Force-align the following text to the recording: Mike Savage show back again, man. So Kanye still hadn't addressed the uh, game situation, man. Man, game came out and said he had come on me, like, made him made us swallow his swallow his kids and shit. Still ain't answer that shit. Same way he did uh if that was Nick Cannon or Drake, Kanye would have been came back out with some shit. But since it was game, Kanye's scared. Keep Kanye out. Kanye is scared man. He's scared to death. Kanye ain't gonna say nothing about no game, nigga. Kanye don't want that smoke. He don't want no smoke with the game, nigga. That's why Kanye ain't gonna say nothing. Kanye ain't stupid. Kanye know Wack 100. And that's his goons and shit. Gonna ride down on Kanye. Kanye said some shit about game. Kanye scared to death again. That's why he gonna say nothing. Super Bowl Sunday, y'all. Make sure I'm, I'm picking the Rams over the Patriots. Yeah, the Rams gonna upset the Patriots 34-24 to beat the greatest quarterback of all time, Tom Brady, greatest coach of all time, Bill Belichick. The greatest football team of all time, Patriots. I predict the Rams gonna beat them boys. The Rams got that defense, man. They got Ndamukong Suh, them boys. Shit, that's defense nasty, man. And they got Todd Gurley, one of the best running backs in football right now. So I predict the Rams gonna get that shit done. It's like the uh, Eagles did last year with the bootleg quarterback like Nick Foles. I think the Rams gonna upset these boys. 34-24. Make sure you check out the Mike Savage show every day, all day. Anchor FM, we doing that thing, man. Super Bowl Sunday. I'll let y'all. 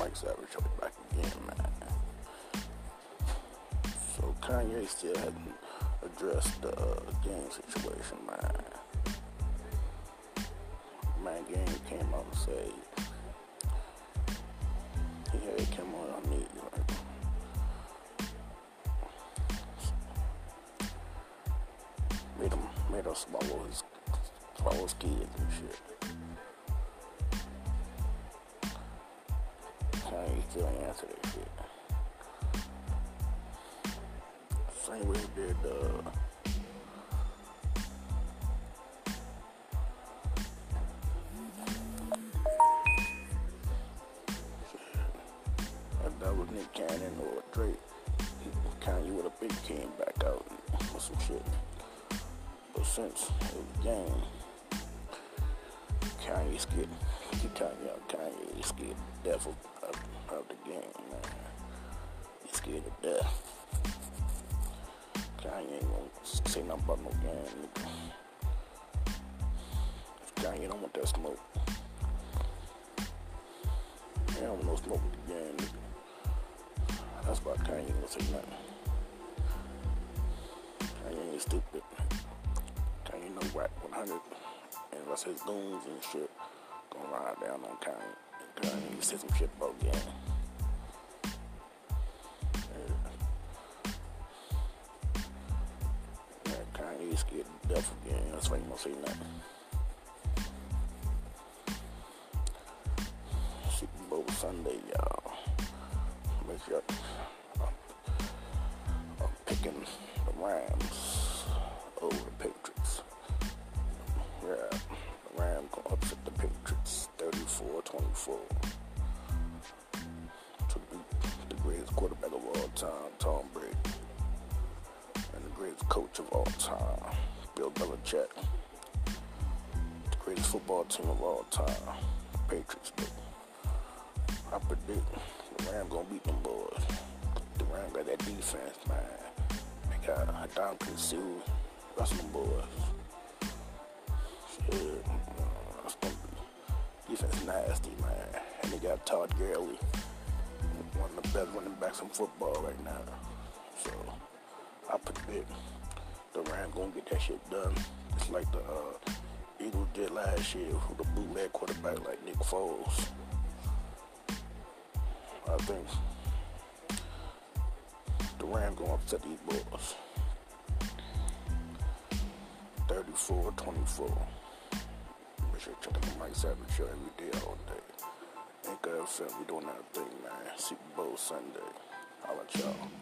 Mike 0.00 0.16
Savage 0.16 0.50
show 0.50 0.60
back 0.80 0.92
again, 1.12 1.30
man. 1.46 1.66
So 4.16 4.34
Kanye 4.40 4.88
still 4.88 5.14
hadn't 5.16 5.54
addressed 6.02 6.62
the 6.62 6.70
uh, 6.70 7.00
game 7.22 7.50
situation, 7.50 8.16
man. 8.26 8.64
Man, 11.22 11.42
game 11.52 11.74
came 11.88 12.14
out 12.14 12.24
and 12.30 12.38
said 12.38 12.72
he 15.32 15.38
had 15.46 15.76
come 15.76 15.94
on 15.94 16.30
me, 16.30 16.46
like, 16.72 16.90
made 22.40 22.52
him 22.52 22.60
made 22.90 23.06
us 23.06 23.26
swallow 23.28 23.66
his 23.66 23.84
swallow 24.58 24.82
his 24.82 24.94
kids 24.94 25.26
and 25.38 25.52
shit. 25.52 26.19
Still 30.50 30.66
ain't 30.66 30.82
answer 30.82 31.06
that 31.06 31.30
shit. 31.32 31.48
Same 34.84 35.08
way 35.08 35.18
he 35.18 35.40
did 35.40 35.56
uh 35.64 36.10
if 46.04 46.18
that 46.18 46.36
was 46.36 46.50
Nick 46.50 46.72
Cannon 46.72 47.14
or 47.20 47.42
Drake, 47.52 47.74
Kanye 48.80 49.12
would 49.12 49.24
have 49.24 49.38
been 49.38 49.50
came 49.68 49.90
back 49.98 50.24
out 50.24 50.44
with 50.92 51.02
some 51.02 51.18
shit. 51.28 51.44
But 52.74 52.86
since 52.86 53.30
it 53.40 53.54
was 53.54 53.84
game, 53.84 54.22
Kanye's 56.24 56.62
scared. 56.62 56.88
Keep 57.30 57.54
Kanye 57.54 57.90
out. 57.92 58.08
Kanye 58.08 58.58
is 58.58 58.66
scared 60.70 60.94
man. 61.10 61.20
He's 62.44 62.56
scared 62.56 62.84
to 62.84 63.08
death. 63.08 63.32
Kanye 65.38 65.74
ain't 65.74 65.82
gonna 65.82 66.08
say 66.24 66.62
nothing 66.62 66.84
about 66.84 67.02
no 67.02 67.10
game, 67.22 67.50
nigga. 67.60 67.86
Kanye 70.36 70.68
don't 70.68 70.80
want 70.80 70.94
that 70.94 71.08
smoke. 71.08 71.40
He 74.28 74.40
don't 74.40 74.50
want 74.50 74.66
no 74.66 74.76
smoke 74.76 75.02
with 75.02 75.26
the 75.26 75.32
game, 75.32 75.56
nigga. 75.56 75.78
That's 77.26 77.44
why 77.44 77.54
Kanye 77.56 77.78
ain't 77.78 77.94
gonna 77.94 78.08
say 78.08 78.32
nothing. 78.32 78.54
Kanye 80.78 81.32
ain't 81.32 81.42
stupid. 81.42 81.82
Kanye 83.06 83.34
know 83.34 83.48
Wack 83.54 83.70
100. 83.90 84.20
And 84.92 85.02
that's 85.08 85.22
his 85.24 85.40
goons 85.42 85.84
and 85.86 86.02
shit. 86.12 86.30
Gonna 86.90 87.08
ride 87.08 87.40
down 87.40 87.60
on 87.64 87.76
Kanye. 87.78 88.14
Kanye 88.60 89.02
said 89.02 89.20
some 89.20 89.32
shit 89.36 89.50
about 89.56 89.78
game. 89.80 90.39
Kanye 97.10 97.18
scared 97.18 97.44
to 97.62 97.68
death 97.74 97.92
again. 98.04 98.22
That's 98.32 98.50
why 98.50 98.58
he 98.58 98.62
gonna 98.64 98.78
say 98.78 98.90
nothing. 99.02 99.26
Super 103.70 104.04
Bowl 104.08 104.24
Sunday, 104.38 104.78
y'all. 104.92 105.32
Make 106.48 106.58
sure 106.66 106.82
I'm, 107.60 107.66
I'm 109.20 109.28
picking 109.46 109.84
the 110.26 110.44
Rams 110.44 111.44
over 112.00 112.16
the 112.16 112.30
Patriots. 112.38 113.02
Yeah, 114.42 114.70
the 114.70 115.42
Rams 115.42 115.68
gonna 115.72 115.94
upset 115.94 116.24
the 116.24 116.30
Patriots 116.32 117.08
34-24 117.18 118.38
to 120.68 120.78
beat 120.90 121.48
the 121.48 121.54
greatest 121.56 121.94
quarterback 121.96 122.32
of 122.32 122.44
all 122.44 122.68
time, 122.74 123.12
Tom 123.18 123.44
Brady, 123.52 123.59
greatest 125.80 125.88
coach 125.88 126.18
of 126.18 126.28
all 126.32 126.44
time, 126.58 127.16
Bill 127.54 127.70
Belichick. 127.72 128.28
The 129.04 130.16
greatest 130.24 130.50
football 130.50 130.84
team 130.84 131.08
of 131.08 131.22
all 131.22 131.44
time, 131.50 131.96
Patriots. 132.48 132.92
I 134.52 134.58
predict 134.58 135.04
the 135.56 135.72
Rams 135.72 135.90
gonna 135.90 136.04
beat 136.10 136.24
them 136.24 136.36
boys. 136.42 136.82
The 137.58 137.64
Rams 137.64 137.92
got 137.92 138.06
that 138.06 138.18
defense, 138.18 138.78
man. 138.88 138.98
They 139.90 140.06
got 140.06 140.28
Ndamukong 140.28 140.98
Suh, 140.98 141.16
them 141.96 142.26
boys. 142.32 142.64
Shit, 144.70 145.04
that's 145.82 145.96
defense 147.08 147.46
nasty, 147.46 147.90
man. 148.00 148.42
And 148.62 148.72
they 148.72 148.78
got 148.78 149.06
Todd 149.06 149.32
Gurley, 149.38 149.78
one 150.94 151.10
of 151.16 151.22
the 151.22 151.28
best 151.28 151.50
running 151.54 151.74
backs 151.80 152.00
in 152.00 152.08
football 152.08 152.60
right 152.62 152.84
now. 152.84 153.00
So 153.84 153.90
I 154.92 154.96
predict 154.98 155.50
the 156.32 156.40
Rams 156.50 156.74
gonna 156.74 156.90
get 156.90 157.08
that 157.10 157.22
shit 157.22 157.50
done. 157.50 157.74
It's 158.16 158.28
like 158.30 158.50
the 158.50 158.58
uh, 158.58 159.12
Eagles 159.64 159.86
did 159.94 160.10
last 160.10 160.54
year 160.54 160.66
with 160.88 160.98
the 160.98 161.04
bootleg 161.14 161.52
quarterback 161.52 162.04
like 162.06 162.24
Nick 162.24 162.38
Foles. 162.38 163.06
I 165.48 165.56
think 165.58 165.86
the 168.38 168.46
Rams 168.46 168.78
gonna 168.78 168.94
upset 168.94 169.22
these 169.22 169.38
boys. 169.46 169.94
34-24. 172.88 174.10
Make 175.52 175.60
sure 175.60 175.72
you 175.72 175.76
check 175.80 175.94
out 175.94 176.02
the 176.02 176.18
Mike 176.18 176.34
Savage 176.34 176.58
show 176.76 176.84
every 176.84 177.30
day, 177.30 177.38
all 177.46 177.56
day. 177.68 178.68
Anchor 178.68 178.90
FM, 179.04 179.38
we 179.38 179.44
doing 179.46 179.66
that 179.66 179.84
thing, 179.92 180.02
man. 180.24 180.52
Super 180.56 180.80
Bowl 180.96 181.16
Sunday. 181.16 181.60
I'll 182.26 182.36
let 182.36 182.56
y'all. 182.56 182.99